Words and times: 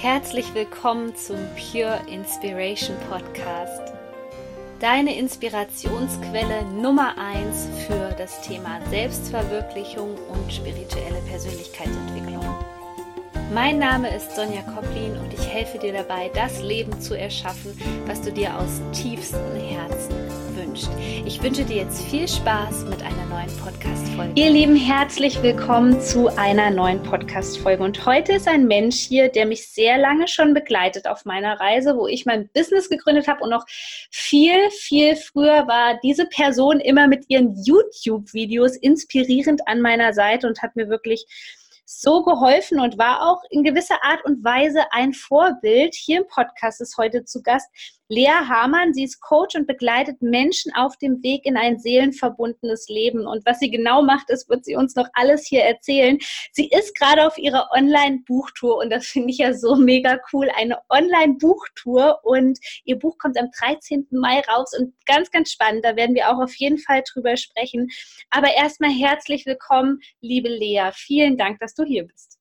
Herzlich 0.00 0.54
willkommen 0.54 1.16
zum 1.16 1.38
Pure 1.56 1.98
Inspiration 2.06 2.96
Podcast. 3.10 3.92
Deine 4.78 5.18
Inspirationsquelle 5.18 6.62
Nummer 6.66 7.16
1 7.18 7.68
für 7.84 8.14
das 8.16 8.40
Thema 8.42 8.78
Selbstverwirklichung 8.90 10.14
und 10.14 10.52
spirituelle 10.52 11.20
Persönlichkeitsentwicklung. 11.28 12.46
Mein 13.52 13.80
Name 13.80 14.14
ist 14.14 14.36
Sonja 14.36 14.62
Koplin 14.62 15.18
und 15.18 15.34
ich 15.34 15.44
helfe 15.48 15.78
dir 15.78 15.92
dabei, 15.92 16.30
das 16.32 16.62
Leben 16.62 17.00
zu 17.00 17.18
erschaffen, 17.18 17.76
was 18.06 18.22
du 18.22 18.30
dir 18.30 18.56
aus 18.56 18.80
tiefstem 18.92 19.56
Herzen 19.56 20.14
wünschst. 20.68 20.90
Ich 21.24 21.42
wünsche 21.42 21.64
dir 21.64 21.76
jetzt 21.76 22.02
viel 22.04 22.28
Spaß 22.28 22.84
mit 22.84 23.02
einer 23.02 23.24
neuen 23.26 23.56
Podcast-Folge. 23.58 24.32
Ihr 24.34 24.50
Lieben, 24.50 24.76
herzlich 24.76 25.42
willkommen 25.42 26.00
zu 26.00 26.28
einer 26.36 26.70
neuen 26.70 27.02
Podcast-Folge. 27.02 27.82
Und 27.82 28.04
heute 28.04 28.34
ist 28.34 28.48
ein 28.48 28.66
Mensch 28.66 28.96
hier, 28.96 29.28
der 29.28 29.46
mich 29.46 29.68
sehr 29.68 29.98
lange 29.98 30.28
schon 30.28 30.54
begleitet 30.54 31.06
auf 31.06 31.24
meiner 31.24 31.58
Reise, 31.58 31.96
wo 31.96 32.06
ich 32.06 32.26
mein 32.26 32.48
Business 32.52 32.88
gegründet 32.88 33.28
habe 33.28 33.42
und 33.42 33.50
noch 33.50 33.64
viel, 34.10 34.70
viel 34.70 35.16
früher 35.16 35.66
war 35.66 35.98
diese 36.02 36.26
Person 36.26 36.80
immer 36.80 37.08
mit 37.08 37.24
ihren 37.28 37.54
YouTube-Videos 37.62 38.76
inspirierend 38.76 39.66
an 39.66 39.80
meiner 39.80 40.12
Seite 40.12 40.46
und 40.46 40.62
hat 40.62 40.76
mir 40.76 40.88
wirklich 40.88 41.26
so 41.90 42.22
geholfen 42.22 42.80
und 42.80 42.98
war 42.98 43.22
auch 43.22 43.42
in 43.48 43.62
gewisser 43.62 44.04
Art 44.04 44.22
und 44.26 44.44
Weise 44.44 44.92
ein 44.92 45.14
Vorbild. 45.14 45.94
Hier 45.94 46.18
im 46.18 46.26
Podcast 46.26 46.82
ist 46.82 46.98
heute 46.98 47.24
zu 47.24 47.42
Gast 47.42 47.66
Lea 48.10 48.48
Hamann. 48.48 48.94
Sie 48.94 49.04
ist 49.04 49.20
Coach 49.20 49.54
und 49.54 49.66
begleitet 49.66 50.22
Menschen 50.22 50.72
auf 50.74 50.96
dem 50.96 51.22
Weg 51.22 51.44
in 51.44 51.56
ein 51.58 51.78
seelenverbundenes 51.78 52.88
Leben. 52.88 53.26
Und 53.26 53.44
was 53.44 53.58
sie 53.58 53.70
genau 53.70 54.02
macht, 54.02 54.26
das 54.28 54.48
wird 54.48 54.64
sie 54.64 54.76
uns 54.76 54.94
noch 54.94 55.08
alles 55.12 55.46
hier 55.46 55.62
erzählen. 55.62 56.18
Sie 56.52 56.68
ist 56.68 56.94
gerade 56.96 57.26
auf 57.26 57.36
ihrer 57.36 57.68
Online-Buchtour 57.70 58.78
und 58.78 58.90
das 58.90 59.06
finde 59.06 59.30
ich 59.30 59.38
ja 59.38 59.52
so 59.52 59.76
mega 59.76 60.18
cool. 60.32 60.48
Eine 60.56 60.78
Online-Buchtour 60.88 62.20
und 62.22 62.58
ihr 62.84 62.98
Buch 62.98 63.18
kommt 63.18 63.38
am 63.38 63.50
13. 63.60 64.06
Mai 64.10 64.40
raus 64.40 64.72
und 64.78 64.94
ganz, 65.04 65.30
ganz 65.30 65.52
spannend. 65.52 65.84
Da 65.84 65.94
werden 65.96 66.14
wir 66.14 66.30
auch 66.30 66.42
auf 66.42 66.54
jeden 66.56 66.78
Fall 66.78 67.02
drüber 67.12 67.36
sprechen. 67.36 67.88
Aber 68.30 68.54
erstmal 68.54 68.90
herzlich 68.90 69.44
willkommen, 69.44 70.00
liebe 70.22 70.48
Lea. 70.48 70.90
Vielen 70.94 71.36
Dank, 71.36 71.60
dass 71.60 71.74
du 71.74 71.84
hier 71.84 72.06
bist. 72.06 72.38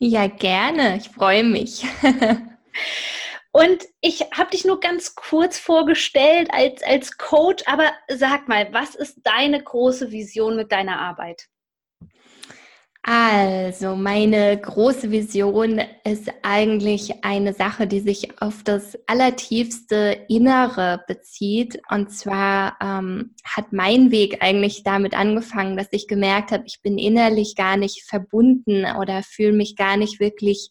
Ja, 0.00 0.26
gerne. 0.26 0.98
Ich 0.98 1.08
freue 1.08 1.44
mich. 1.44 1.84
Und 3.52 3.84
ich 4.00 4.20
habe 4.32 4.50
dich 4.50 4.64
nur 4.64 4.78
ganz 4.80 5.14
kurz 5.14 5.58
vorgestellt 5.58 6.48
als, 6.52 6.82
als 6.82 7.16
Coach, 7.16 7.64
aber 7.66 7.90
sag 8.08 8.46
mal, 8.48 8.72
was 8.72 8.94
ist 8.94 9.20
deine 9.24 9.62
große 9.62 10.10
Vision 10.10 10.56
mit 10.56 10.70
deiner 10.70 11.00
Arbeit? 11.00 11.48
Also, 13.02 13.96
meine 13.96 14.60
große 14.60 15.10
Vision 15.10 15.80
ist 16.04 16.30
eigentlich 16.42 17.24
eine 17.24 17.54
Sache, 17.54 17.86
die 17.86 18.00
sich 18.00 18.42
auf 18.42 18.62
das 18.64 18.98
allertiefste 19.06 20.26
Innere 20.28 21.02
bezieht. 21.06 21.80
Und 21.90 22.10
zwar 22.12 22.76
ähm, 22.82 23.34
hat 23.44 23.72
mein 23.72 24.10
Weg 24.10 24.42
eigentlich 24.42 24.82
damit 24.82 25.14
angefangen, 25.14 25.78
dass 25.78 25.88
ich 25.92 26.06
gemerkt 26.06 26.50
habe, 26.50 26.64
ich 26.66 26.82
bin 26.82 26.98
innerlich 26.98 27.56
gar 27.56 27.78
nicht 27.78 28.04
verbunden 28.06 28.84
oder 29.00 29.22
fühle 29.22 29.52
mich 29.52 29.74
gar 29.74 29.96
nicht 29.96 30.20
wirklich 30.20 30.70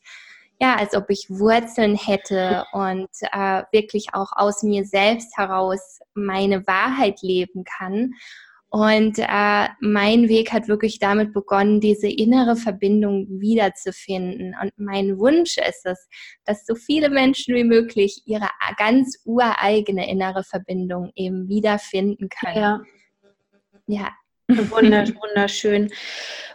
ja, 0.59 0.75
als 0.75 0.95
ob 0.95 1.09
ich 1.09 1.27
Wurzeln 1.29 1.95
hätte 1.95 2.65
und 2.73 3.09
äh, 3.31 3.63
wirklich 3.71 4.07
auch 4.13 4.31
aus 4.35 4.63
mir 4.63 4.85
selbst 4.85 5.37
heraus 5.37 5.99
meine 6.13 6.65
Wahrheit 6.67 7.21
leben 7.21 7.63
kann. 7.63 8.13
Und 8.69 9.17
äh, 9.17 9.67
mein 9.79 10.27
Weg 10.27 10.51
hat 10.51 10.67
wirklich 10.67 10.99
damit 10.99 11.33
begonnen, 11.33 11.79
diese 11.79 12.09
innere 12.09 12.57
Verbindung 12.57 13.25
wiederzufinden. 13.29 14.55
Und 14.61 14.71
mein 14.75 15.17
Wunsch 15.19 15.57
ist 15.57 15.85
es, 15.85 16.09
dass 16.43 16.65
so 16.65 16.75
viele 16.75 17.09
Menschen 17.09 17.55
wie 17.55 17.63
möglich 17.63 18.23
ihre 18.25 18.49
ganz 18.77 19.21
ureigene 19.23 20.09
innere 20.09 20.43
Verbindung 20.43 21.11
eben 21.15 21.47
wiederfinden 21.47 22.27
können. 22.27 22.57
Ja. 22.57 22.81
Ja, 23.89 24.09
wunderschön. 25.19 25.91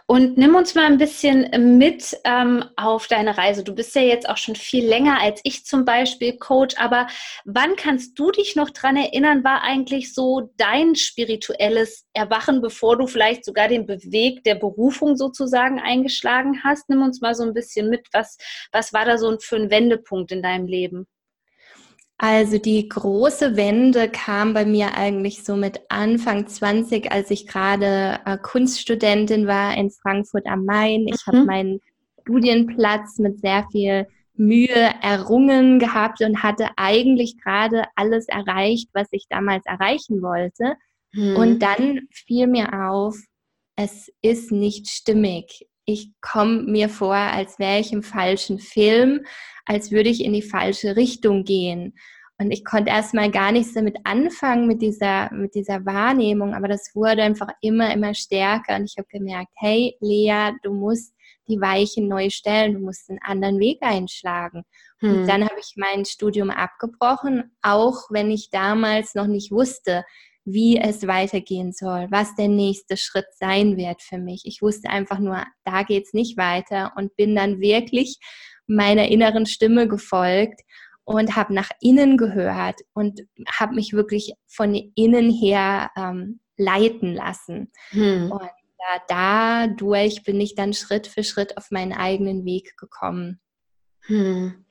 Und 0.05 0.37
nimm 0.37 0.53
uns 0.55 0.75
mal 0.75 0.85
ein 0.85 0.97
bisschen 0.97 1.77
mit 1.77 2.17
ähm, 2.25 2.65
auf 2.75 3.07
deine 3.07 3.37
Reise. 3.37 3.63
Du 3.63 3.73
bist 3.73 3.95
ja 3.95 4.01
jetzt 4.01 4.27
auch 4.27 4.35
schon 4.35 4.55
viel 4.55 4.85
länger 4.85 5.21
als 5.21 5.39
ich 5.43 5.65
zum 5.65 5.85
Beispiel 5.85 6.37
Coach, 6.37 6.75
aber 6.77 7.07
wann 7.45 7.77
kannst 7.77 8.19
du 8.19 8.31
dich 8.31 8.57
noch 8.57 8.69
dran 8.69 8.97
erinnern, 8.97 9.45
war 9.45 9.63
eigentlich 9.63 10.13
so 10.13 10.51
dein 10.57 10.95
spirituelles 10.95 12.05
Erwachen, 12.13 12.61
bevor 12.61 12.97
du 12.97 13.07
vielleicht 13.07 13.45
sogar 13.45 13.69
den 13.69 13.85
Beweg 13.85 14.43
der 14.43 14.55
Berufung 14.55 15.15
sozusagen 15.15 15.79
eingeschlagen 15.79 16.63
hast? 16.63 16.89
Nimm 16.89 17.01
uns 17.01 17.21
mal 17.21 17.33
so 17.33 17.43
ein 17.43 17.53
bisschen 17.53 17.89
mit. 17.89 18.07
Was, 18.11 18.37
was 18.73 18.91
war 18.91 19.05
da 19.05 19.17
so 19.17 19.37
für 19.39 19.55
ein 19.55 19.71
Wendepunkt 19.71 20.33
in 20.33 20.41
deinem 20.41 20.67
Leben? 20.67 21.07
Also 22.23 22.57
die 22.57 22.87
große 22.87 23.57
Wende 23.57 24.07
kam 24.07 24.53
bei 24.53 24.63
mir 24.63 24.95
eigentlich 24.95 25.43
so 25.43 25.57
mit 25.57 25.81
Anfang 25.89 26.47
20, 26.47 27.11
als 27.11 27.29
ich 27.31 27.47
gerade 27.47 28.17
äh, 28.25 28.37
Kunststudentin 28.37 29.45
war 29.45 29.75
in 29.75 29.91
Frankfurt 29.91 30.45
am 30.45 30.63
Main. 30.63 31.05
Ich 31.09 31.27
mhm. 31.27 31.31
habe 31.33 31.45
meinen 31.45 31.81
Studienplatz 32.21 33.19
mit 33.19 33.41
sehr 33.41 33.67
viel 33.73 34.07
Mühe 34.35 34.93
errungen 35.01 35.79
gehabt 35.79 36.21
und 36.21 36.43
hatte 36.43 36.69
eigentlich 36.77 37.35
gerade 37.43 37.83
alles 37.97 38.29
erreicht, 38.29 38.87
was 38.93 39.09
ich 39.11 39.25
damals 39.29 39.65
erreichen 39.65 40.21
wollte. 40.21 40.75
Mhm. 41.11 41.35
Und 41.35 41.59
dann 41.59 42.07
fiel 42.09 42.47
mir 42.47 42.85
auf, 42.87 43.17
es 43.75 44.09
ist 44.21 44.49
nicht 44.49 44.87
stimmig. 44.87 45.67
Ich 45.85 46.11
komme 46.21 46.63
mir 46.63 46.89
vor, 46.89 47.15
als 47.15 47.59
wäre 47.59 47.79
ich 47.79 47.91
im 47.91 48.03
falschen 48.03 48.59
Film 48.59 49.25
als 49.65 49.91
würde 49.91 50.09
ich 50.09 50.23
in 50.23 50.33
die 50.33 50.41
falsche 50.41 50.95
Richtung 50.95 51.43
gehen. 51.43 51.95
Und 52.39 52.51
ich 52.51 52.65
konnte 52.65 52.89
erstmal 52.89 53.29
gar 53.29 53.51
nichts 53.51 53.73
damit 53.73 53.95
anfangen, 54.03 54.67
mit 54.67 54.81
dieser, 54.81 55.31
mit 55.31 55.53
dieser 55.55 55.85
Wahrnehmung, 55.85 56.53
aber 56.55 56.67
das 56.67 56.91
wurde 56.93 57.23
einfach 57.23 57.49
immer, 57.61 57.93
immer 57.93 58.13
stärker. 58.15 58.75
Und 58.75 58.85
ich 58.85 58.95
habe 58.97 59.07
gemerkt, 59.09 59.51
hey, 59.55 59.95
Lea, 60.01 60.51
du 60.63 60.73
musst 60.73 61.13
die 61.47 61.61
Weichen 61.61 62.07
neu 62.07 62.29
stellen, 62.29 62.73
du 62.73 62.79
musst 62.79 63.09
einen 63.09 63.19
anderen 63.21 63.59
Weg 63.59 63.77
einschlagen. 63.81 64.63
Hm. 64.99 65.21
Und 65.21 65.27
dann 65.27 65.43
habe 65.43 65.59
ich 65.59 65.73
mein 65.77 66.05
Studium 66.05 66.49
abgebrochen, 66.49 67.55
auch 67.61 68.09
wenn 68.09 68.31
ich 68.31 68.49
damals 68.49 69.13
noch 69.13 69.27
nicht 69.27 69.51
wusste, 69.51 70.03
wie 70.45 70.77
es 70.77 71.07
weitergehen 71.07 71.71
soll, 71.71 72.07
was 72.09 72.35
der 72.35 72.47
nächste 72.47 72.97
Schritt 72.97 73.27
sein 73.39 73.77
wird 73.77 74.01
für 74.01 74.17
mich. 74.17 74.43
Ich 74.45 74.61
wusste 74.61 74.89
einfach 74.89 75.19
nur, 75.19 75.43
da 75.63 75.83
geht 75.83 76.05
es 76.05 76.13
nicht 76.13 76.37
weiter 76.37 76.91
und 76.95 77.15
bin 77.15 77.35
dann 77.35 77.59
wirklich 77.59 78.17
meiner 78.67 79.07
inneren 79.07 79.45
Stimme 79.45 79.87
gefolgt 79.87 80.61
und 81.05 81.35
habe 81.35 81.53
nach 81.53 81.69
innen 81.81 82.17
gehört 82.17 82.81
und 82.93 83.21
habe 83.51 83.75
mich 83.75 83.93
wirklich 83.93 84.33
von 84.47 84.73
innen 84.95 85.29
her 85.29 85.91
ähm, 85.97 86.39
leiten 86.57 87.13
lassen. 87.13 87.71
Hm. 87.89 88.31
Und 88.31 88.41
äh, 88.41 88.99
dadurch 89.07 90.23
bin 90.23 90.39
ich 90.39 90.55
dann 90.55 90.73
Schritt 90.73 91.07
für 91.07 91.23
Schritt 91.23 91.57
auf 91.57 91.71
meinen 91.71 91.93
eigenen 91.93 92.45
Weg 92.45 92.77
gekommen. 92.77 93.39
Hm. 94.07 94.65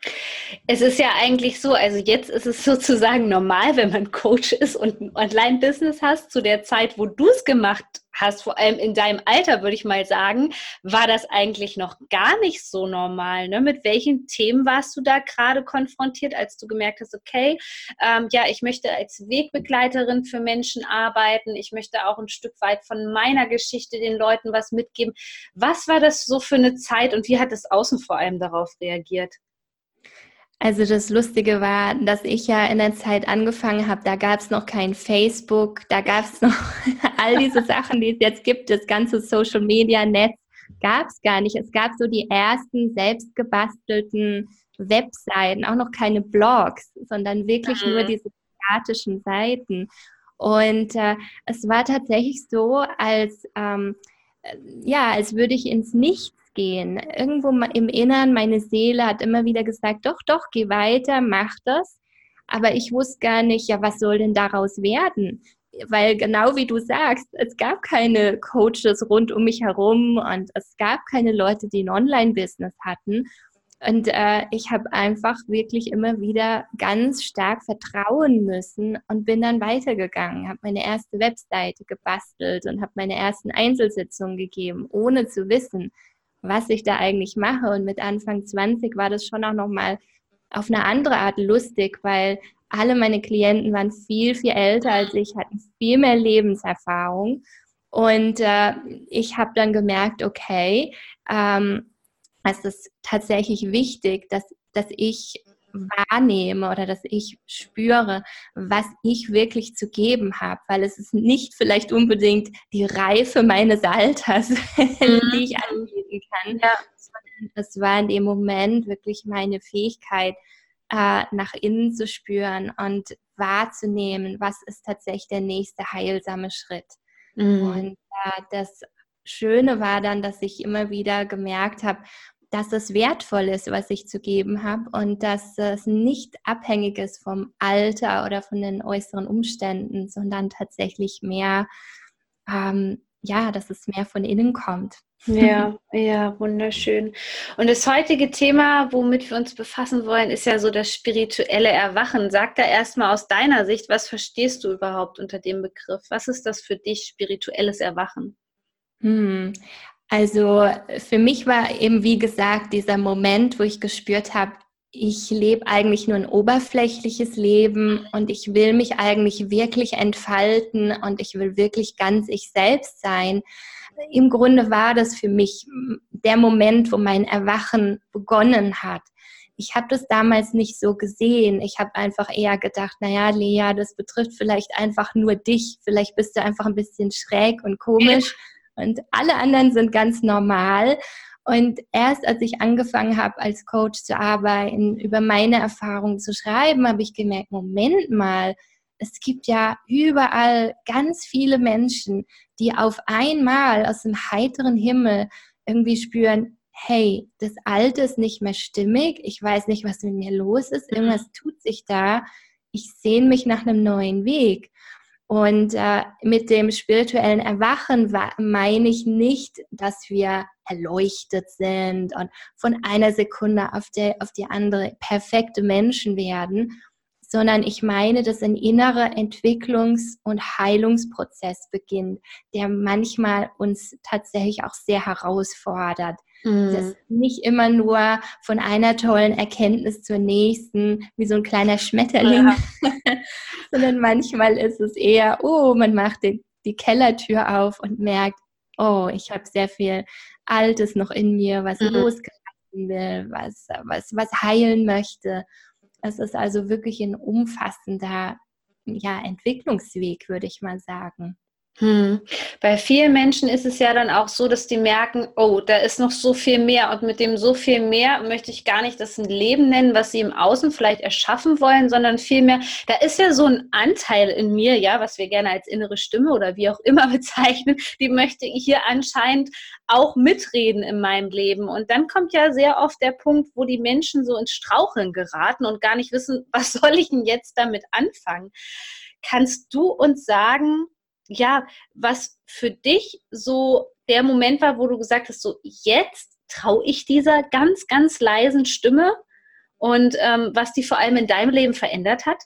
Es 0.67 0.83
ist 0.83 0.99
ja 0.99 1.11
eigentlich 1.21 1.61
so, 1.61 1.73
also 1.73 1.99
jetzt 1.99 2.29
ist 2.29 2.47
es 2.47 2.65
sozusagen 2.65 3.29
normal, 3.29 3.77
wenn 3.77 3.91
man 3.91 4.11
Coach 4.11 4.53
ist 4.53 4.77
und 4.77 5.01
ein 5.01 5.13
Online-Business 5.15 6.03
hast, 6.03 6.31
zu 6.31 6.43
der 6.43 6.63
Zeit, 6.63 6.99
wo 6.99 7.07
du 7.07 7.29
es 7.29 7.45
gemacht 7.45 7.85
hast, 8.23 8.43
vor 8.43 8.59
allem 8.59 8.79
in 8.79 8.95
deinem 8.95 9.21
Alter, 9.27 9.63
würde 9.63 9.75
ich 9.75 9.85
mal 9.85 10.05
sagen, 10.07 10.55
war 10.83 11.07
das 11.07 11.29
eigentlich 11.29 11.77
noch 11.77 11.97
gar 12.09 12.39
nicht 12.41 12.65
so 12.65 12.87
normal. 12.87 13.49
Ne? 13.49 13.61
Mit 13.61 13.85
welchen 13.85 14.27
Themen 14.27 14.65
warst 14.65 14.97
du 14.97 15.03
da 15.03 15.19
gerade 15.19 15.65
konfrontiert, 15.65 16.35
als 16.35 16.57
du 16.57 16.67
gemerkt 16.67 17.01
hast, 17.01 17.15
okay, 17.15 17.59
ähm, 18.01 18.29
ja, 18.31 18.45
ich 18.49 18.63
möchte 18.63 18.91
als 18.91 19.25
Wegbegleiterin 19.29 20.25
für 20.25 20.41
Menschen 20.41 20.85
arbeiten, 20.85 21.57
ich 21.57 21.73
möchte 21.73 22.07
auch 22.07 22.19
ein 22.19 22.29
Stück 22.29 22.55
weit 22.61 22.85
von 22.87 23.13
meiner 23.13 23.47
Geschichte 23.47 23.99
den 23.99 24.17
Leuten 24.17 24.53
was 24.53 24.73
mitgeben. 24.73 25.13
Was 25.55 25.89
war 25.89 26.01
das 26.01 26.25
so 26.25 26.41
für 26.41 26.55
eine 26.57 26.77
Zeit 26.77 27.13
und 27.13 27.29
wie 27.29 27.39
hat 27.39 27.53
das 27.53 27.71
Außen 27.71 27.99
vor 27.99 28.19
allem 28.19 28.39
darauf 28.39 28.71
reagiert? 28.81 29.35
Also 30.65 30.85
das 30.85 31.11
Lustige 31.11 31.61
war, 31.61 31.97
dass 31.97 32.23
ich 32.23 32.47
ja 32.47 32.67
in 32.67 32.79
der 32.79 32.95
Zeit 32.95 33.27
angefangen 33.27 33.89
habe, 33.89 34.03
da 34.05 34.15
gab 34.15 34.39
es 34.39 34.49
noch 34.51 34.65
kein 34.65 34.95
Facebook, 34.95 35.81
da 35.89 36.01
gab 36.01 36.25
es 36.25 36.41
noch 36.41 36.55
all 37.17 37.37
diese 37.37 37.63
Sachen, 37.67 38.01
die 38.01 38.11
es 38.13 38.19
jetzt 38.21 38.45
gibt, 38.45 38.71
das 38.71 38.87
ganze 38.87 39.21
Social-Media-Netz 39.21 40.37
gab 40.81 41.09
es 41.09 41.21
gar 41.21 41.41
nicht. 41.41 41.57
Es 41.57 41.73
gab 41.73 41.91
so 41.99 42.07
die 42.07 42.31
ersten 42.31 42.95
selbstgebastelten 42.95 44.49
Webseiten, 44.79 45.65
auch 45.65 45.75
noch 45.75 45.91
keine 45.91 46.21
Blogs, 46.21 46.93
sondern 47.09 47.49
wirklich 47.49 47.85
mhm. 47.85 47.95
nur 47.95 48.05
diese 48.05 48.31
statischen 48.63 49.21
Seiten. 49.23 49.89
Und 50.37 50.95
äh, 50.95 51.17
es 51.45 51.69
war 51.69 51.85
tatsächlich 51.85 52.47
so, 52.49 52.85
als 52.99 53.49
ähm, 53.57 53.97
äh, 54.43 54.57
ja, 54.85 55.11
als 55.11 55.35
würde 55.35 55.55
ich 55.55 55.67
ins 55.67 55.93
Nichts 55.93 56.37
gehen. 56.55 56.99
Irgendwo 56.99 57.51
im 57.51 57.89
Inneren, 57.89 58.33
meine 58.33 58.61
Seele 58.61 59.07
hat 59.07 59.23
immer 59.23 59.45
wieder 59.45 59.65
gesagt, 59.65 60.07
doch, 60.07 60.19
doch, 60.27 60.47
geh 60.53 60.69
weiter, 60.69 61.21
mach 61.21 61.55
das. 61.65 61.99
Aber 62.47 62.75
ich 62.75 62.93
wusste 62.93 63.19
gar 63.21 63.43
nicht, 63.43 63.69
ja, 63.69 63.81
was 63.81 63.99
soll 63.99 64.19
denn 64.19 64.35
daraus 64.35 64.83
werden? 64.83 65.43
Weil 65.89 66.17
genau 66.17 66.55
wie 66.55 66.67
du 66.67 66.79
sagst, 66.79 67.27
es 67.33 67.57
gab 67.57 67.83
keine 67.83 68.39
Coaches 68.39 69.09
rund 69.09 69.33
um 69.33 69.45
mich 69.45 69.63
herum 69.63 70.19
und 70.19 70.51
es 70.55 70.77
gab 70.77 71.01
keine 71.11 71.33
Leute, 71.33 71.69
die 71.69 71.83
ein 71.83 71.89
Online-Business 71.89 72.75
hatten. 72.85 73.25
Und 73.85 74.07
äh, 74.07 74.45
ich 74.53 74.71
habe 74.71 74.93
einfach 74.93 75.37
wirklich 75.49 75.91
immer 75.91 76.21
wieder 76.21 76.67
ganz 76.79 77.25
stark 77.25 77.65
vertrauen 77.65 78.45
müssen 78.45 78.99
und 79.09 79.25
bin 79.25 79.43
dann 79.43 79.61
weitergegangen, 79.61 80.49
habe 80.49 80.61
meine 80.63 80.85
erste 80.85 81.19
Webseite 81.19 81.85
gebastelt 81.85 82.67
und 82.67 82.81
habe 82.81 82.93
meine 82.95 83.17
ersten 83.17 83.51
Einzelsitzungen 83.51 84.37
gegeben, 84.37 84.87
ohne 84.89 85.27
zu 85.27 85.49
wissen, 85.49 85.91
was 86.43 86.69
ich 86.69 86.83
da 86.83 86.97
eigentlich 86.97 87.37
mache. 87.37 87.71
Und 87.71 87.85
mit 87.85 88.01
Anfang 88.01 88.45
20 88.45 88.97
war 88.97 89.09
das 89.09 89.27
schon 89.27 89.45
auch 89.45 89.53
nochmal 89.53 89.99
auf 90.51 90.67
eine 90.69 90.85
andere 90.85 91.17
Art 91.17 91.39
lustig, 91.39 91.99
weil 92.03 92.39
alle 92.69 92.95
meine 92.95 93.21
Klienten 93.21 93.73
waren 93.73 93.93
viel, 93.93 94.35
viel 94.35 94.53
älter 94.53 94.93
als 94.93 95.15
ich, 95.15 95.35
hatten 95.37 95.61
viel 95.79 95.99
mehr 95.99 96.17
Lebenserfahrung. 96.17 97.45
Und 97.91 98.41
äh, 98.41 98.73
ich 99.09 99.37
habe 99.37 99.53
dann 99.55 99.73
gemerkt, 99.73 100.23
okay, 100.23 100.95
ähm, 101.31 101.91
es 102.43 102.65
ist 102.65 102.91
tatsächlich 103.03 103.71
wichtig, 103.71 104.29
dass, 104.31 104.43
dass 104.73 104.87
ich 104.89 105.45
wahrnehme 105.73 106.71
oder 106.71 106.87
dass 106.87 107.01
ich 107.05 107.39
spüre, 107.47 108.23
was 108.55 108.85
ich 109.03 109.33
wirklich 109.33 109.75
zu 109.75 109.89
geben 109.89 110.41
habe, 110.41 110.61
weil 110.69 110.83
es 110.83 110.99
ist 110.99 111.15
nicht 111.15 111.55
vielleicht 111.55 111.93
unbedingt 111.93 112.51
die 112.73 112.85
Reife 112.85 113.43
meines 113.43 113.83
Alters, 113.85 114.51
mhm. 114.77 115.21
die 115.33 115.45
ich 115.45 115.57
anbieten 115.57 116.02
kann, 116.43 116.59
ja. 116.59 116.79
sondern 116.97 117.53
es 117.55 117.81
war 117.81 118.01
in 118.01 118.09
dem 118.09 118.25
Moment 118.25 118.87
wirklich 118.87 119.25
meine 119.25 119.61
Fähigkeit, 119.61 120.35
äh, 120.91 121.25
nach 121.33 121.55
innen 121.55 121.95
zu 121.95 122.07
spüren 122.07 122.73
und 122.77 123.17
wahrzunehmen, 123.37 124.39
was 124.41 124.63
ist 124.67 124.85
tatsächlich 124.85 125.29
der 125.29 125.41
nächste 125.41 125.85
heilsame 125.93 126.51
Schritt. 126.51 126.87
Mhm. 127.35 127.63
Und 127.63 127.99
äh, 128.25 128.43
das 128.51 128.83
Schöne 129.25 129.81
war 129.81 130.01
dann, 130.01 130.23
dass 130.23 130.43
ich 130.43 130.63
immer 130.63 130.91
wieder 130.91 131.25
gemerkt 131.25 131.83
habe, 131.83 132.01
dass 132.51 132.71
es 132.73 132.93
wertvoll 132.93 133.49
ist, 133.49 133.71
was 133.71 133.89
ich 133.89 134.07
zu 134.09 134.21
geben 134.21 134.63
habe 134.63 134.91
und 134.93 135.23
dass 135.23 135.57
es 135.57 135.87
nicht 135.87 136.37
abhängig 136.45 136.99
ist 136.99 137.23
vom 137.23 137.55
Alter 137.59 138.27
oder 138.27 138.43
von 138.43 138.61
den 138.61 138.83
äußeren 138.83 139.27
Umständen, 139.27 140.11
sondern 140.11 140.51
tatsächlich 140.51 141.21
mehr, 141.23 141.67
ähm, 142.47 143.07
ja, 143.23 143.53
dass 143.53 143.71
es 143.71 143.89
mehr 143.89 144.05
von 144.05 144.25
innen 144.25 144.53
kommt. 144.53 144.99
Ja, 145.27 145.79
ja, 145.93 146.39
wunderschön. 146.41 147.15
Und 147.57 147.69
das 147.69 147.87
heutige 147.87 148.31
Thema, 148.31 148.93
womit 148.93 149.31
wir 149.31 149.37
uns 149.37 149.55
befassen 149.55 150.05
wollen, 150.07 150.31
ist 150.31 150.47
ja 150.47 150.59
so 150.59 150.71
das 150.71 150.93
spirituelle 150.93 151.69
Erwachen. 151.69 152.31
Sag 152.31 152.57
da 152.57 152.65
erstmal 152.65 153.13
aus 153.13 153.29
deiner 153.29 153.65
Sicht, 153.65 153.89
was 153.89 154.09
verstehst 154.09 154.65
du 154.65 154.73
überhaupt 154.73 155.19
unter 155.19 155.39
dem 155.39 155.63
Begriff? 155.63 156.03
Was 156.11 156.29
ist 156.29 156.45
das 156.45 156.61
für 156.61 156.77
dich 156.77 157.05
spirituelles 157.05 157.81
Erwachen? 157.81 158.37
Hm. 159.01 159.53
Also 160.09 160.71
für 160.99 161.19
mich 161.19 161.47
war 161.47 161.81
eben, 161.81 162.03
wie 162.03 162.19
gesagt, 162.19 162.73
dieser 162.73 162.99
Moment, 162.99 163.59
wo 163.59 163.63
ich 163.63 163.81
gespürt 163.81 164.35
habe, 164.35 164.53
ich 164.91 165.31
lebe 165.31 165.67
eigentlich 165.67 166.07
nur 166.07 166.17
ein 166.17 166.27
oberflächliches 166.27 167.37
Leben 167.37 168.07
und 168.13 168.31
ich 168.31 168.53
will 168.53 168.75
mich 168.75 168.99
eigentlich 168.99 169.49
wirklich 169.49 169.95
entfalten 169.95 170.93
und 170.93 171.19
ich 171.23 171.35
will 171.35 171.57
wirklich 171.57 171.97
ganz 171.97 172.29
ich 172.29 172.51
selbst 172.53 173.01
sein. 173.01 173.43
Im 174.11 174.31
Grunde 174.31 174.71
war 174.71 174.95
das 174.95 175.15
für 175.15 175.29
mich 175.29 175.67
der 176.11 176.37
Moment, 176.37 176.93
wo 176.93 176.99
mein 176.99 177.25
Erwachen 177.25 178.01
begonnen 178.13 178.83
hat. 178.83 179.03
Ich 179.57 179.75
habe 179.75 179.87
das 179.89 180.07
damals 180.09 180.55
nicht 180.55 180.81
so 180.81 180.97
gesehen. 180.97 181.61
Ich 181.61 181.79
habe 181.79 181.95
einfach 181.95 182.29
eher 182.35 182.59
gedacht, 182.59 182.97
naja, 183.01 183.31
Lea, 183.31 183.75
das 183.77 183.95
betrifft 183.95 184.33
vielleicht 184.37 184.71
einfach 184.77 185.15
nur 185.15 185.37
dich. 185.37 185.79
Vielleicht 185.85 186.17
bist 186.17 186.37
du 186.37 186.43
einfach 186.43 186.67
ein 186.67 186.75
bisschen 186.75 187.11
schräg 187.13 187.63
und 187.63 187.79
komisch 187.79 188.35
und 188.75 189.01
alle 189.11 189.35
anderen 189.35 189.73
sind 189.73 189.93
ganz 189.93 190.23
normal. 190.23 190.99
Und 191.45 191.81
erst 191.91 192.27
als 192.27 192.41
ich 192.41 192.61
angefangen 192.61 193.17
habe, 193.17 193.39
als 193.39 193.67
Coach 193.67 194.03
zu 194.03 194.17
arbeiten, 194.19 194.97
über 194.99 195.21
meine 195.21 195.57
Erfahrungen 195.57 196.21
zu 196.21 196.33
schreiben, 196.33 196.87
habe 196.87 197.03
ich 197.03 197.15
gemerkt, 197.15 197.51
Moment 197.51 198.11
mal, 198.11 198.55
es 199.03 199.19
gibt 199.19 199.49
ja 199.49 199.79
überall 199.89 200.75
ganz 200.87 201.25
viele 201.25 201.59
Menschen, 201.59 202.25
die 202.61 202.73
auf 202.73 202.99
einmal 203.07 203.85
aus 203.85 204.03
dem 204.03 204.15
heiteren 204.15 204.77
Himmel 204.77 205.29
irgendwie 205.67 205.97
spüren, 205.97 206.59
hey, 206.71 207.29
das 207.39 207.53
Alte 207.65 208.03
ist 208.03 208.17
nicht 208.17 208.43
mehr 208.43 208.55
stimmig, 208.55 209.21
ich 209.25 209.43
weiß 209.43 209.67
nicht, 209.67 209.85
was 209.85 210.03
mit 210.03 210.15
mir 210.15 210.31
los 210.31 210.71
ist, 210.71 210.91
mhm. 210.91 210.99
irgendwas 210.99 211.31
tut 211.33 211.61
sich 211.61 211.85
da, 211.85 212.25
ich 212.71 212.93
sehne 212.95 213.27
mich 213.27 213.45
nach 213.45 213.67
einem 213.67 213.83
neuen 213.83 214.25
Weg. 214.25 214.71
Und 215.27 215.75
äh, 215.75 216.03
mit 216.23 216.51
dem 216.51 216.71
spirituellen 216.71 217.41
Erwachen 217.41 218.13
meine 218.39 218.89
ich 218.89 219.07
nicht, 219.07 219.61
dass 219.71 220.05
wir 220.09 220.45
erleuchtet 220.67 221.51
sind 221.51 222.15
und 222.15 222.29
von 222.57 222.79
einer 222.85 223.13
Sekunde 223.13 223.73
auf, 223.73 223.89
der, 223.97 224.17
auf 224.21 224.33
die 224.33 224.45
andere 224.45 224.95
perfekte 225.01 225.63
Menschen 225.63 226.17
werden, 226.17 226.83
sondern 227.33 227.63
ich 227.63 227.83
meine, 227.83 228.23
dass 228.23 228.43
ein 228.43 228.57
innerer 228.57 229.17
Entwicklungs- 229.17 230.19
und 230.23 230.59
Heilungsprozess 230.59 231.71
beginnt, 231.73 232.21
der 232.55 232.69
manchmal 232.69 233.51
uns 233.57 233.97
tatsächlich 234.03 234.65
auch 234.65 234.75
sehr 234.75 235.07
herausfordert. 235.07 236.21
Mhm. 236.45 236.73
Das 236.75 236.95
nicht 237.09 237.43
immer 237.43 237.71
nur 237.71 238.21
von 238.43 238.59
einer 238.59 238.99
tollen 238.99 239.33
Erkenntnis 239.33 240.03
zur 240.03 240.19
nächsten, 240.19 241.09
wie 241.17 241.25
so 241.25 241.37
ein 241.37 241.43
kleiner 241.43 241.79
Schmetterling, 241.79 242.49
ja. 242.49 242.57
sondern 243.73 243.99
manchmal 243.99 244.59
ist 244.59 244.81
es 244.81 244.95
eher, 244.95 245.39
oh, 245.43 245.75
man 245.75 245.95
macht 245.95 246.23
die, 246.25 246.45
die 246.67 246.77
Kellertür 246.77 247.61
auf 247.61 247.81
und 247.81 247.99
merkt, 247.99 248.41
oh, 248.77 249.09
ich 249.11 249.31
habe 249.31 249.45
sehr 249.51 249.71
viel 249.71 250.05
Altes 250.45 250.97
noch 250.97 251.11
in 251.11 251.35
mir, 251.37 251.65
was 251.65 251.81
mhm. 251.81 251.95
losgelassen 251.95 252.43
will, 252.73 253.31
was, 253.31 253.69
was, 253.85 254.11
was 254.15 254.43
heilen 254.43 254.85
möchte. 254.85 255.45
Es 256.03 256.19
ist 256.19 256.35
also 256.35 256.69
wirklich 256.69 257.01
ein 257.01 257.15
umfassender 257.15 258.37
ja, 258.85 259.23
Entwicklungsweg, 259.25 260.29
würde 260.29 260.47
ich 260.47 260.61
mal 260.61 260.81
sagen. 260.81 261.39
Hm. 261.79 262.21
Bei 262.61 262.77
vielen 262.77 263.15
Menschen 263.15 263.49
ist 263.49 263.65
es 263.65 263.79
ja 263.79 263.95
dann 263.95 264.11
auch 264.11 264.29
so, 264.29 264.47
dass 264.47 264.67
die 264.67 264.77
merken, 264.77 265.29
oh, 265.37 265.61
da 265.61 265.79
ist 265.79 265.99
noch 265.99 266.11
so 266.11 266.35
viel 266.35 266.59
mehr 266.59 266.91
und 266.93 267.03
mit 267.03 267.19
dem 267.19 267.39
so 267.39 267.55
viel 267.55 267.81
mehr 267.81 268.23
möchte 268.23 268.51
ich 268.51 268.67
gar 268.67 268.83
nicht 268.83 269.01
das 269.01 269.17
ein 269.17 269.25
Leben 269.25 269.71
nennen, 269.71 269.95
was 269.95 270.13
sie 270.13 270.21
im 270.21 270.35
Außen 270.35 270.71
vielleicht 270.71 271.01
erschaffen 271.01 271.61
wollen, 271.61 271.89
sondern 271.89 272.19
vielmehr, 272.19 272.61
da 272.87 272.97
ist 272.97 273.19
ja 273.19 273.33
so 273.33 273.47
ein 273.47 273.69
Anteil 273.73 274.29
in 274.29 274.53
mir, 274.53 274.79
ja, 274.79 275.01
was 275.01 275.17
wir 275.17 275.29
gerne 275.29 275.51
als 275.51 275.67
innere 275.67 275.97
Stimme 275.97 276.33
oder 276.33 276.57
wie 276.57 276.69
auch 276.69 276.79
immer 276.85 277.07
bezeichnen, 277.11 277.77
die 278.01 278.11
möchte 278.11 278.45
ich 278.45 278.65
hier 278.67 278.85
anscheinend 278.87 279.49
auch 279.87 280.15
mitreden 280.15 280.83
in 280.83 281.01
meinem 281.01 281.31
Leben. 281.31 281.69
Und 281.71 281.91
dann 281.91 282.07
kommt 282.07 282.35
ja 282.35 282.53
sehr 282.53 282.79
oft 282.79 283.01
der 283.01 283.13
Punkt, 283.13 283.49
wo 283.55 283.65
die 283.65 283.79
Menschen 283.79 284.27
so 284.27 284.37
ins 284.37 284.51
Straucheln 284.51 285.15
geraten 285.15 285.65
und 285.65 285.81
gar 285.81 285.97
nicht 285.97 286.13
wissen, 286.13 286.47
was 286.53 286.73
soll 286.73 286.99
ich 286.99 287.09
denn 287.09 287.25
jetzt 287.25 287.55
damit 287.57 287.85
anfangen? 287.93 288.51
Kannst 289.23 289.73
du 289.73 289.87
uns 289.87 290.27
sagen, 290.27 290.87
ja, 291.33 291.67
was 291.95 292.39
für 292.47 292.71
dich 292.71 293.21
so 293.31 293.87
der 294.09 294.23
Moment 294.23 294.61
war, 294.61 294.79
wo 294.79 294.87
du 294.87 294.99
gesagt 294.99 295.29
hast, 295.29 295.43
so 295.43 295.57
jetzt 295.63 296.37
traue 296.49 296.85
ich 296.85 297.07
dieser 297.07 297.43
ganz, 297.43 297.87
ganz 297.87 298.21
leisen 298.21 298.67
Stimme 298.67 299.15
und 299.79 300.17
ähm, 300.21 300.51
was 300.55 300.73
die 300.73 300.83
vor 300.83 300.99
allem 300.99 301.17
in 301.17 301.27
deinem 301.27 301.51
Leben 301.51 301.75
verändert 301.75 302.27
hat? 302.27 302.43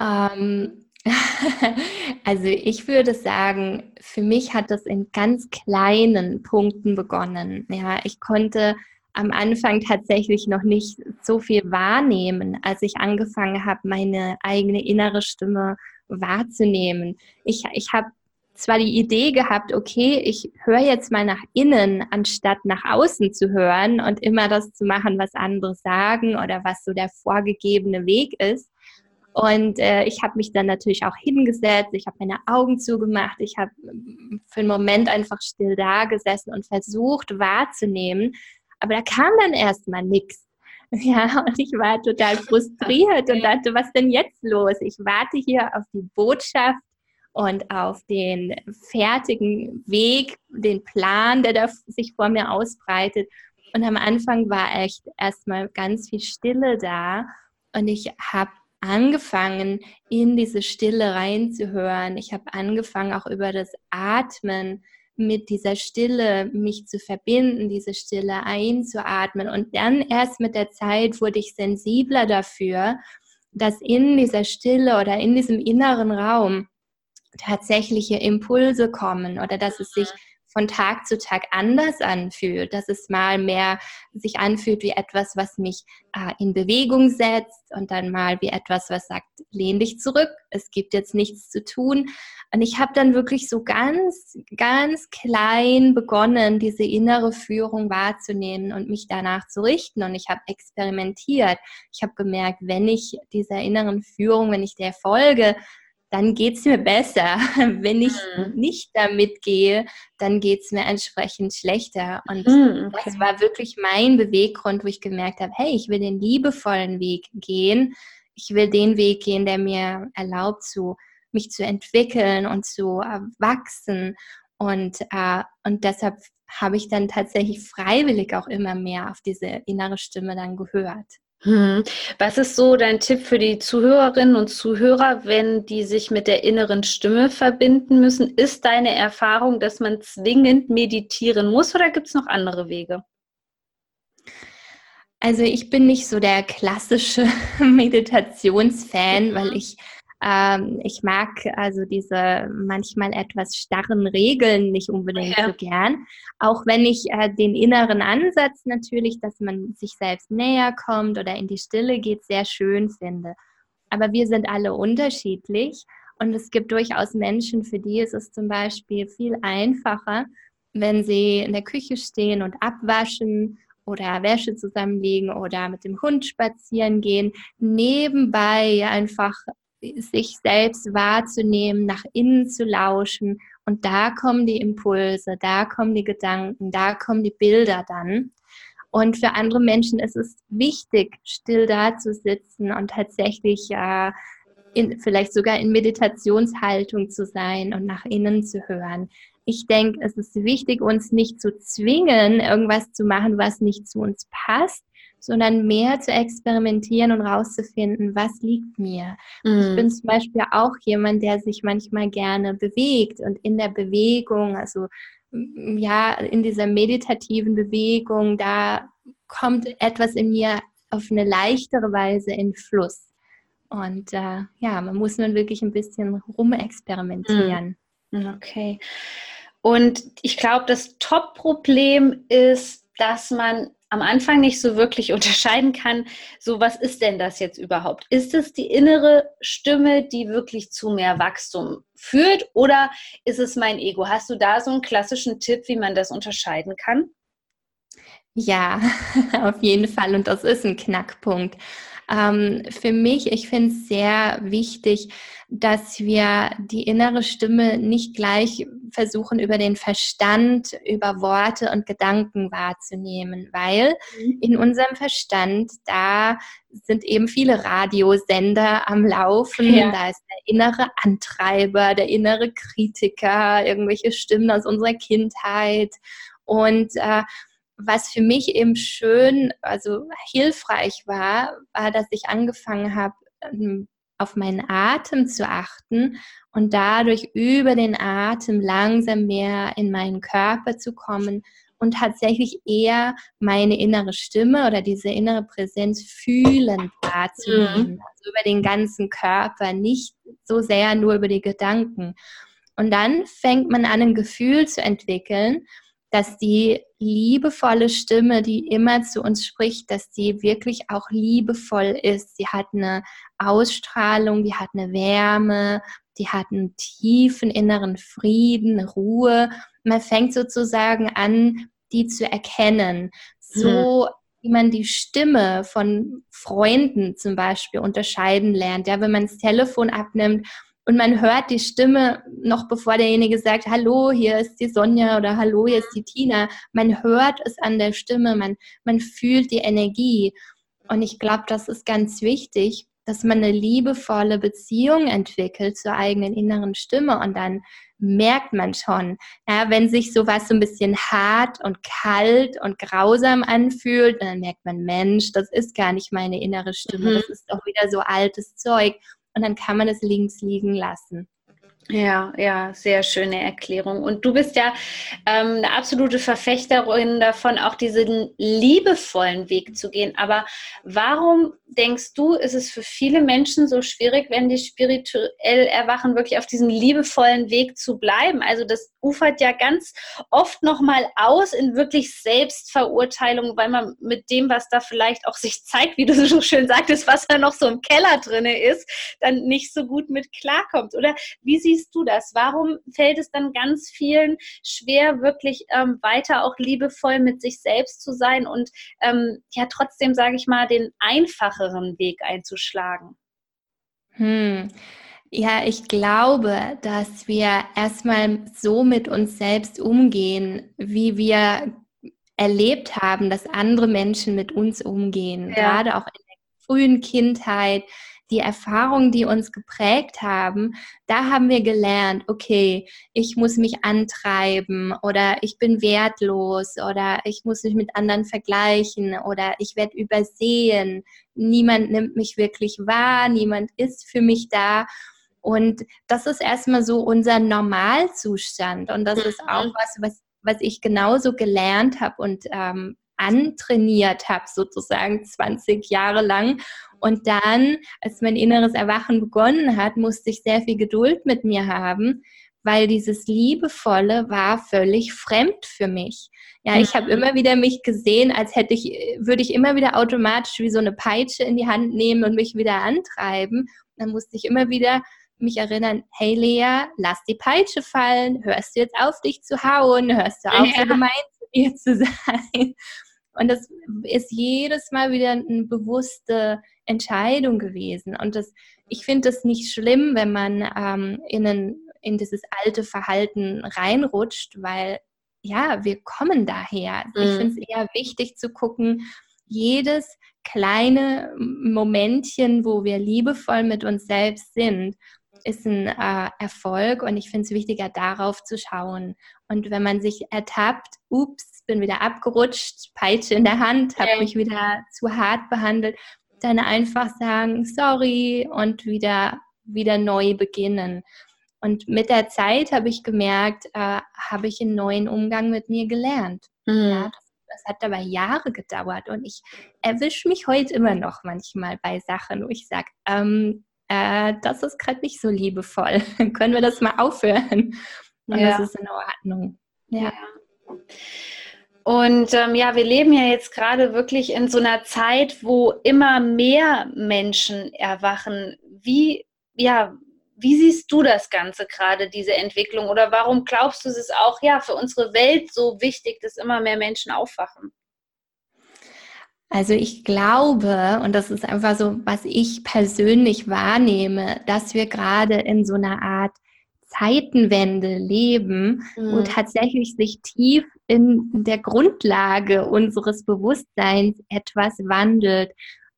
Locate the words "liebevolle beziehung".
343.52-345.06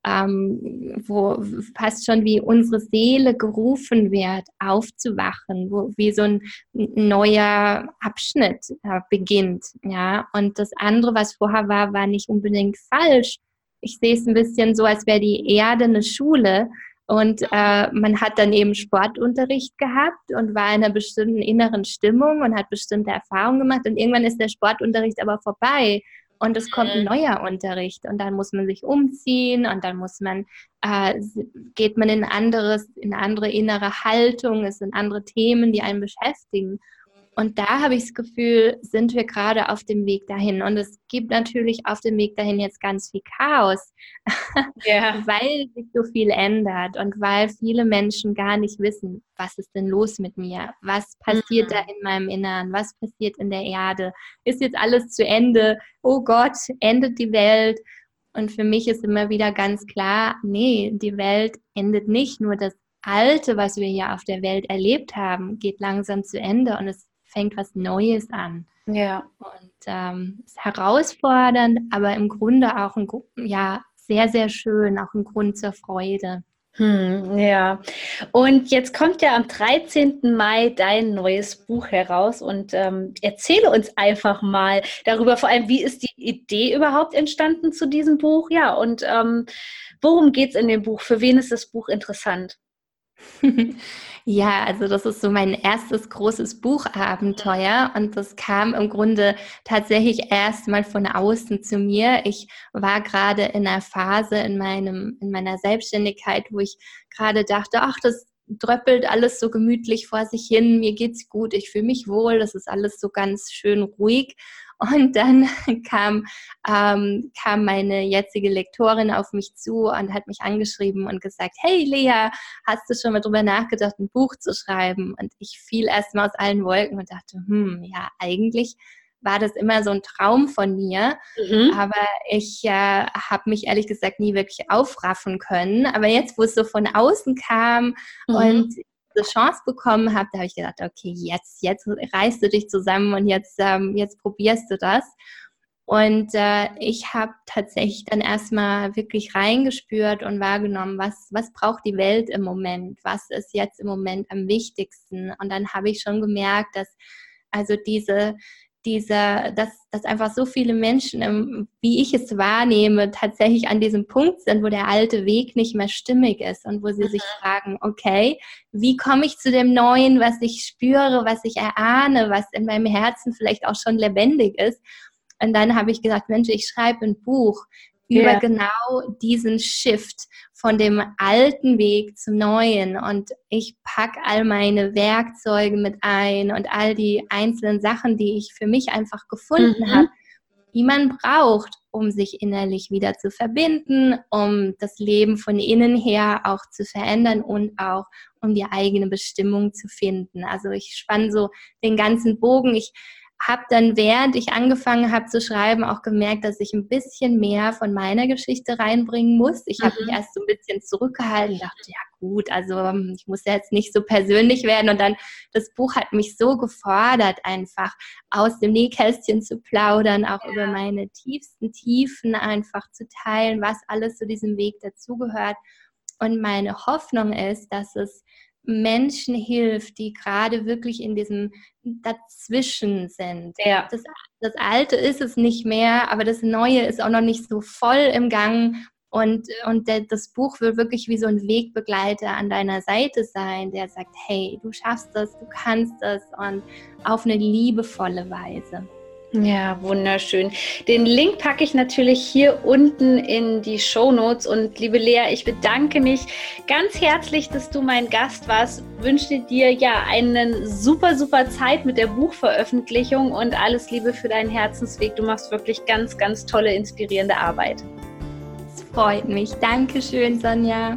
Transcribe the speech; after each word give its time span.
ähm, 0.07 1.03
wo 1.07 1.43
fast 1.77 2.05
schon 2.05 2.25
wie 2.25 2.41
unsere 2.41 2.81
Seele 2.81 3.37
gerufen 3.37 4.11
wird, 4.11 4.45
aufzuwachen, 4.59 5.71
wo 5.71 5.93
wie 5.97 6.13
so 6.13 6.23
ein 6.23 6.43
neuer 6.73 7.89
Abschnitt 8.01 8.67
äh, 8.83 9.01
beginnt. 9.11 9.65
Ja, 9.83 10.29
und 10.33 10.59
das 10.59 10.71
andere, 10.77 11.15
was 11.15 11.35
vorher 11.35 11.69
war, 11.69 11.93
war 11.93 12.07
nicht 12.07 12.29
unbedingt 12.29 12.77
falsch. 12.93 13.39
Ich 13.81 13.99
sehe 13.99 14.15
es 14.15 14.27
ein 14.27 14.35
bisschen 14.35 14.75
so, 14.75 14.85
als 14.85 15.07
wäre 15.07 15.21
die 15.21 15.55
Erde 15.55 15.85
eine 15.85 16.03
Schule 16.03 16.69
und 17.07 17.43
äh, 17.43 17.93
man 17.93 18.21
hat 18.21 18.39
dann 18.39 18.53
eben 18.53 18.75
Sportunterricht 18.75 19.77
gehabt 19.77 20.33
und 20.35 20.55
war 20.55 20.75
in 20.75 20.83
einer 20.83 20.93
bestimmten 20.93 21.43
inneren 21.43 21.85
Stimmung 21.85 22.41
und 22.41 22.57
hat 22.57 22.71
bestimmte 22.71 23.11
Erfahrungen 23.11 23.61
gemacht. 23.61 23.83
Und 23.85 23.99
irgendwann 23.99 24.25
ist 24.25 24.39
der 24.39 24.49
Sportunterricht 24.49 25.21
aber 25.21 25.39
vorbei 25.43 26.03
und 26.45 26.57
es 26.57 26.71
kommt 26.71 26.91
ein 26.91 27.01
mhm. 27.01 27.07
neuer 27.07 27.41
Unterricht 27.43 28.05
und 28.05 28.19
dann 28.19 28.35
muss 28.35 28.53
man 28.53 28.67
sich 28.67 28.85
umziehen 28.85 29.67
und 29.67 29.83
dann 29.83 29.97
muss 29.97 30.21
man, 30.21 30.45
äh, 30.83 31.15
geht 31.75 31.97
man 31.97 32.09
in 32.09 32.23
anderes, 32.23 32.89
in 32.97 33.15
andere 33.15 33.51
innere 33.51 34.05
Haltung, 34.05 34.65
es 34.65 34.79
sind 34.79 34.95
andere 34.95 35.25
Themen, 35.25 35.73
die 35.73 35.83
einen 35.83 36.01
beschäftigen. 36.01 36.81
Und 37.37 37.59
da 37.59 37.81
habe 37.81 37.95
ich 37.95 38.05
das 38.05 38.15
Gefühl, 38.15 38.79
sind 38.83 39.15
wir 39.15 39.25
gerade 39.25 39.69
auf 39.69 39.85
dem 39.85 40.07
Weg 40.07 40.27
dahin. 40.27 40.63
Und 40.63 40.77
es 40.77 40.99
gibt 41.09 41.31
natürlich 41.31 41.81
auf 41.85 42.01
dem 42.01 42.17
Weg 42.17 42.37
dahin 42.37 42.61
jetzt 42.61 42.81
ganz 42.81 43.11
viel 43.11 43.23
Chaos, 43.37 43.93
yeah. 44.87 45.23
weil 45.27 45.69
sich 45.75 45.87
so 45.93 46.05
viel 46.05 46.31
ändert 46.31 46.97
und 46.97 47.21
weil 47.21 47.49
viele 47.49 47.85
Menschen 47.85 48.35
gar 48.35 48.57
nicht 48.57 48.79
wissen, 48.79 49.23
was 49.37 49.59
ist 49.59 49.75
denn 49.75 49.89
los 49.89 50.19
mit 50.19 50.37
mir? 50.37 50.73
Was 50.83 51.17
passiert 51.21 51.71
mhm. 51.71 51.75
da 51.75 51.81
in 51.81 52.03
meinem 52.03 52.29
Innern? 52.29 52.73
Was 52.73 52.95
passiert 52.99 53.37
in 53.39 53.51
der 53.51 53.63
Erde? 53.63 54.13
Ist 54.45 54.61
jetzt 54.61 54.77
alles 54.77 55.09
zu 55.11 55.27
Ende? 55.27 55.79
Oh 56.03 56.23
Gott, 56.23 56.57
endet 56.81 57.19
die 57.19 57.33
Welt? 57.33 57.81
Und 58.33 58.51
für 58.51 58.65
mich 58.65 58.89
ist 58.89 59.05
immer 59.05 59.29
wieder 59.29 59.53
ganz 59.53 59.87
klar, 59.87 60.37
nee, 60.43 60.91
die 60.95 61.17
Welt 61.17 61.57
endet 61.75 62.09
nicht. 62.09 62.41
Nur 62.41 62.57
das 62.57 62.75
Alte, 63.03 63.57
was 63.57 63.77
wir 63.77 63.87
hier 63.87 64.13
auf 64.13 64.25
der 64.25 64.43
Welt 64.43 64.69
erlebt 64.69 65.15
haben, 65.15 65.59
geht 65.59 65.79
langsam 65.81 66.25
zu 66.25 66.41
Ende 66.41 66.79
und 66.79 66.89
es 66.89 67.07
fängt 67.35 67.57
was 67.57 67.75
Neues 67.75 68.31
an. 68.31 68.67
Ja. 68.87 69.25
Und 69.39 69.73
ähm, 69.87 70.43
ist 70.45 70.59
herausfordernd, 70.59 71.81
aber 71.91 72.15
im 72.15 72.29
Grunde 72.29 72.77
auch 72.77 72.97
ein, 72.97 73.07
ja, 73.37 73.83
sehr, 73.97 74.29
sehr 74.29 74.49
schön, 74.49 74.99
auch 74.99 75.13
ein 75.15 75.25
Grund 75.25 75.59
zur 75.59 75.73
Freude. 75.73 76.43
Hm, 76.77 77.39
ja, 77.39 77.81
und 78.33 78.73
jetzt 78.73 78.93
kommt 78.93 79.23
ja 79.23 79.37
am 79.37 79.47
13. 79.47 80.35
Mai 80.37 80.71
dein 80.71 81.15
neues 81.15 81.55
Buch 81.55 81.87
heraus 81.87 82.43
und 82.43 82.75
ähm, 82.75 83.15
erzähle 83.23 83.71
uns 83.71 83.97
einfach 83.97 84.43
mal 84.43 84.83
darüber, 85.05 85.37
vor 85.37 85.49
allem, 85.49 85.69
wie 85.69 85.85
ist 85.85 86.03
die 86.03 86.11
Idee 86.17 86.75
überhaupt 86.75 87.15
entstanden 87.15 87.73
zu 87.73 87.87
diesem 87.87 88.19
Buch? 88.19 88.51
Ja, 88.51 88.75
und 88.75 89.05
ähm, 89.07 89.47
worum 90.03 90.33
geht 90.33 90.51
es 90.51 90.61
in 90.61 90.67
dem 90.67 90.83
Buch? 90.83 91.01
Für 91.01 91.21
wen 91.21 91.39
ist 91.39 91.53
das 91.53 91.67
Buch 91.67 91.89
interessant? 91.89 92.59
Ja, 94.27 94.65
also 94.65 94.89
das 94.89 95.05
ist 95.05 95.21
so 95.21 95.31
mein 95.31 95.53
erstes 95.53 96.09
großes 96.09 96.61
Buchabenteuer 96.63 97.93
und 97.95 98.17
das 98.17 98.37
kam 98.37 98.73
im 98.73 98.89
Grunde 98.89 99.37
tatsächlich 99.65 100.31
erst 100.31 100.67
mal 100.67 100.83
von 100.83 101.07
außen 101.07 101.63
zu 101.63 101.77
mir. 101.79 102.23
Ich 102.25 102.49
war 102.73 103.03
gerade 103.03 103.43
in 103.43 103.67
einer 103.67 103.83
Phase 103.83 104.37
in 104.37 104.57
meinem 104.57 105.19
in 105.21 105.31
meiner 105.31 105.59
Selbstständigkeit, 105.59 106.47
wo 106.51 106.59
ich 106.61 106.79
gerade 107.15 107.45
dachte, 107.45 107.83
ach, 107.83 107.97
das 108.03 108.27
dröppelt 108.49 109.07
alles 109.11 109.41
so 109.41 109.51
gemütlich 109.51 110.07
vor 110.07 110.25
sich 110.27 110.47
hin, 110.49 110.81
mir 110.81 110.95
geht's 110.95 111.29
gut, 111.29 111.53
ich 111.55 111.71
fühle 111.71 111.85
mich 111.85 112.07
wohl, 112.09 112.39
das 112.39 112.55
ist 112.55 112.69
alles 112.69 112.99
so 113.01 113.09
ganz 113.11 113.51
schön 113.53 113.83
ruhig. 113.83 114.37
Und 114.79 115.15
dann 115.17 115.49
kam, 115.89 116.27
ähm, 116.69 117.33
kam 117.41 117.65
meine 117.65 118.03
jetzige 118.03 118.51
Lektorin 118.51 119.11
auf 119.11 119.33
mich 119.33 119.55
zu 119.55 119.85
und 119.87 120.13
hat 120.13 120.27
mich 120.27 120.41
angeschrieben 120.41 121.07
und 121.07 121.21
gesagt, 121.21 121.57
hey 121.61 121.85
Lea, 121.85 122.31
hast 122.67 122.89
du 122.89 122.95
schon 122.95 123.13
mal 123.13 123.21
drüber 123.21 123.43
nachgedacht, 123.43 123.99
ein 123.99 124.09
Buch 124.11 124.37
zu 124.37 124.53
schreiben? 124.55 125.15
Und 125.21 125.33
ich 125.39 125.61
fiel 125.61 125.87
erstmal 125.87 126.29
aus 126.29 126.35
allen 126.37 126.65
Wolken 126.65 126.99
und 126.99 127.11
dachte, 127.11 127.39
hm, 127.47 127.83
ja, 127.85 128.09
eigentlich 128.19 128.77
war 129.25 129.39
das 129.39 129.57
immer 129.57 129.83
so 129.83 129.91
ein 129.91 130.03
Traum 130.03 130.49
von 130.49 130.77
mir. 130.77 131.19
Mhm. 131.37 131.73
Aber 131.77 132.07
ich 132.29 132.61
äh, 132.65 133.07
habe 133.07 133.51
mich 133.51 133.67
ehrlich 133.67 133.87
gesagt 133.87 134.21
nie 134.21 134.35
wirklich 134.35 134.67
aufraffen 134.69 135.39
können. 135.39 135.87
Aber 135.87 136.07
jetzt, 136.07 136.39
wo 136.39 136.43
es 136.43 136.55
so 136.55 136.63
von 136.63 136.87
außen 136.87 137.35
kam 137.35 137.95
mhm. 138.29 138.35
und 138.35 138.75
diese 139.15 139.31
Chance 139.31 139.61
bekommen 139.67 140.15
habe, 140.15 140.29
da 140.33 140.39
habe 140.39 140.47
ich 140.47 140.55
gedacht, 140.55 140.81
okay, 140.81 141.13
jetzt, 141.17 141.63
jetzt 141.63 141.87
reißt 141.87 142.43
du 142.43 142.49
dich 142.49 142.69
zusammen 142.69 143.15
und 143.15 143.27
jetzt, 143.27 143.57
ähm, 143.59 143.97
jetzt 143.97 144.19
probierst 144.19 144.71
du 144.71 144.79
das. 144.79 145.05
Und 145.87 146.35
äh, 146.35 146.69
ich 146.79 147.13
habe 147.13 147.35
tatsächlich 147.45 148.05
dann 148.07 148.23
erstmal 148.23 148.97
wirklich 148.97 149.35
reingespürt 149.35 150.23
und 150.23 150.41
wahrgenommen, 150.41 150.99
was, 150.99 151.29
was 151.31 151.53
braucht 151.53 151.85
die 151.85 151.97
Welt 151.97 152.31
im 152.31 152.43
Moment, 152.43 152.99
was 153.05 153.27
ist 153.29 153.53
jetzt 153.53 153.81
im 153.81 153.87
Moment 153.87 154.31
am 154.31 154.49
wichtigsten. 154.49 155.33
Und 155.39 155.51
dann 155.53 155.69
habe 155.69 155.91
ich 155.91 156.01
schon 156.01 156.23
gemerkt, 156.23 156.75
dass 156.75 156.89
also 157.51 157.77
diese, 157.87 158.37
dieser, 158.85 159.53
dass, 159.53 159.71
dass 159.91 160.05
einfach 160.05 160.33
so 160.35 160.45
viele 160.45 160.75
Menschen, 160.75 161.69
wie 161.81 162.03
ich 162.03 162.13
es 162.13 162.37
wahrnehme, 162.37 163.11
tatsächlich 163.11 163.69
an 163.69 163.81
diesem 163.81 164.07
Punkt 164.07 164.43
sind, 164.43 164.63
wo 164.63 164.69
der 164.69 164.89
alte 164.89 165.25
Weg 165.25 165.57
nicht 165.57 165.75
mehr 165.75 165.89
stimmig 165.89 166.41
ist 166.41 166.67
und 166.67 166.83
wo 166.83 166.93
sie 166.93 167.05
mhm. 167.05 167.09
sich 167.09 167.23
fragen, 167.41 167.79
okay, 167.81 168.39
wie 168.73 168.97
komme 168.97 169.27
ich 169.27 169.39
zu 169.39 169.51
dem 169.51 169.73
Neuen, 169.73 170.21
was 170.21 170.35
ich 170.41 170.65
spüre, 170.65 171.25
was 171.25 171.41
ich 171.45 171.57
erahne, 171.57 172.31
was 172.31 172.45
in 172.53 172.67
meinem 172.67 172.87
Herzen 172.87 173.33
vielleicht 173.33 173.67
auch 173.67 173.77
schon 173.77 173.97
lebendig 173.97 174.59
ist. 174.61 174.81
Und 175.43 175.55
dann 175.55 175.75
habe 175.75 175.91
ich 175.91 176.03
gesagt, 176.03 176.29
Mensch, 176.29 176.49
ich 176.49 176.67
schreibe 176.67 177.05
ein 177.05 177.21
Buch 177.23 177.65
über 178.09 178.37
genau 178.39 179.17
diesen 179.23 179.59
Shift 179.59 180.27
von 180.53 180.79
dem 180.79 181.03
alten 181.17 181.79
Weg 181.79 182.19
zum 182.19 182.37
neuen 182.37 182.97
und 182.97 183.31
ich 183.49 183.77
packe 183.83 184.21
all 184.25 184.45
meine 184.45 184.95
Werkzeuge 184.95 185.77
mit 185.77 185.97
ein 186.03 186.51
und 186.51 186.67
all 186.71 186.95
die 186.95 187.25
einzelnen 187.31 187.81
Sachen, 187.81 188.17
die 188.17 188.37
ich 188.37 188.53
für 188.57 188.67
mich 188.67 188.91
einfach 188.91 189.27
gefunden 189.29 189.85
mhm. 189.85 189.91
habe, 189.91 190.09
die 190.75 190.83
man 190.83 191.17
braucht, 191.23 191.73
um 191.91 192.11
sich 192.11 192.43
innerlich 192.43 192.91
wieder 192.91 193.15
zu 193.15 193.31
verbinden, 193.31 194.19
um 194.31 194.75
das 194.79 194.99
Leben 194.99 195.37
von 195.37 195.59
innen 195.59 195.97
her 195.97 196.43
auch 196.45 196.63
zu 196.73 196.85
verändern 196.85 197.41
und 197.43 197.79
auch 197.79 198.05
um 198.43 198.55
die 198.55 198.65
eigene 198.65 199.07
Bestimmung 199.07 199.73
zu 199.73 199.87
finden. 199.89 200.45
Also 200.45 200.71
ich 200.71 200.97
spanne 200.97 201.31
so 201.31 201.51
den 201.85 201.97
ganzen 201.97 202.41
Bogen. 202.41 202.75
Ich 202.75 202.93
habe 203.43 203.63
dann, 203.69 203.97
während 203.97 204.37
ich 204.37 204.53
angefangen 204.53 205.13
habe 205.13 205.27
zu 205.27 205.41
schreiben, 205.41 205.85
auch 205.85 206.03
gemerkt, 206.03 206.45
dass 206.45 206.61
ich 206.61 206.73
ein 206.73 206.89
bisschen 206.89 207.39
mehr 207.39 207.73
von 207.73 207.93
meiner 207.93 208.27
Geschichte 208.27 208.79
reinbringen 208.79 209.37
muss. 209.37 209.63
Ich 209.67 209.81
habe 209.83 209.95
mich 209.97 210.07
mhm. 210.07 210.15
erst 210.15 210.35
so 210.35 210.41
ein 210.41 210.47
bisschen 210.47 210.81
zurückgehalten, 210.81 211.59
dachte, 211.59 211.89
ja 211.89 211.99
gut, 212.21 212.51
also 212.51 212.75
ähm, 212.79 213.15
ich 213.19 213.27
muss 213.27 213.45
ja 213.45 213.55
jetzt 213.55 213.73
nicht 213.73 213.93
so 213.93 214.03
persönlich 214.03 214.63
werden. 214.65 214.89
Und 214.89 215.01
dann, 215.01 215.17
das 215.53 215.73
Buch 215.75 215.95
hat 215.95 216.13
mich 216.13 216.37
so 216.37 216.57
gefordert, 216.57 217.39
einfach 217.43 217.93
aus 218.31 218.59
dem 218.61 218.73
Nähkästchen 218.73 219.43
zu 219.43 219.59
plaudern, 219.59 220.25
auch 220.25 220.43
ja. 220.45 220.53
über 220.53 220.67
meine 220.67 221.09
tiefsten 221.11 221.73
Tiefen 221.73 222.35
einfach 222.35 222.91
zu 222.93 223.07
teilen, 223.25 223.61
was 223.61 223.79
alles 223.89 224.17
zu 224.17 224.27
diesem 224.27 224.57
Weg 224.57 224.77
dazugehört. 224.81 225.57
Und 226.19 226.41
meine 226.41 226.87
Hoffnung 226.87 227.33
ist, 227.33 227.69
dass 227.69 227.97
es 227.97 228.25
Menschen 228.65 229.35
hilft, 229.35 229.99
die 229.99 230.13
gerade 230.13 230.67
wirklich 230.67 231.03
in 231.03 231.15
diesem 231.15 231.53
Dazwischen 231.83 233.09
sind. 233.09 233.55
Ja. 233.59 233.89
Das, 233.91 234.03
das 234.41 234.55
Alte 234.57 234.97
ist 234.97 235.21
es 235.21 235.37
nicht 235.37 235.67
mehr, 235.67 236.11
aber 236.11 236.25
das 236.25 236.43
Neue 236.43 236.83
ist 236.83 237.03
auch 237.03 237.11
noch 237.11 237.21
nicht 237.21 237.49
so 237.49 237.61
voll 237.61 238.11
im 238.15 238.29
Gang. 238.29 238.77
Und, 239.11 239.47
und 239.67 239.87
der, 239.87 240.01
das 240.01 240.33
Buch 240.33 240.61
will 240.61 240.77
wirklich 240.77 241.07
wie 241.09 241.19
so 241.19 241.27
ein 241.27 241.41
Wegbegleiter 241.47 242.37
an 242.37 242.51
deiner 242.51 242.83
Seite 242.83 243.23
sein, 243.23 243.71
der 243.71 243.89
sagt, 243.89 244.15
hey, 244.27 244.59
du 244.61 244.73
schaffst 244.73 245.11
das, 245.15 245.39
du 245.39 245.47
kannst 245.47 245.95
das 246.01 246.23
und 246.37 246.65
auf 247.05 247.25
eine 247.25 247.37
liebevolle 247.37 248.29
Weise. 248.29 248.89
Ja, 249.43 249.77
wunderschön. 249.83 250.53
Den 250.87 251.07
Link 251.07 251.39
packe 251.39 251.65
ich 251.65 251.75
natürlich 251.75 252.25
hier 252.25 252.61
unten 252.65 253.19
in 253.19 253.63
die 253.63 253.81
Show 253.81 254.13
Notes. 254.13 254.47
Und 254.47 254.79
liebe 254.79 254.97
Lea, 254.97 255.33
ich 255.33 255.45
bedanke 255.45 256.01
mich 256.01 256.21
ganz 256.69 257.01
herzlich, 257.01 257.49
dass 257.49 257.69
du 257.69 257.83
mein 257.83 258.09
Gast 258.09 258.47
warst. 258.47 258.85
Wünsche 259.01 259.41
dir 259.41 259.73
ja 259.73 260.05
einen 260.09 260.69
super, 260.69 261.17
super 261.17 261.51
Zeit 261.51 261.85
mit 261.85 261.99
der 261.99 262.07
Buchveröffentlichung 262.07 263.33
und 263.33 263.61
alles 263.61 263.91
Liebe 263.91 264.13
für 264.13 264.29
deinen 264.29 264.51
Herzensweg. 264.51 265.17
Du 265.17 265.25
machst 265.25 265.51
wirklich 265.51 265.85
ganz, 265.85 266.17
ganz 266.17 266.47
tolle, 266.47 266.73
inspirierende 266.73 267.37
Arbeit. 267.37 267.83
Es 268.73 268.85
freut 268.95 269.29
mich. 269.29 269.51
Dankeschön, 269.55 270.39
Sonja. 270.39 270.97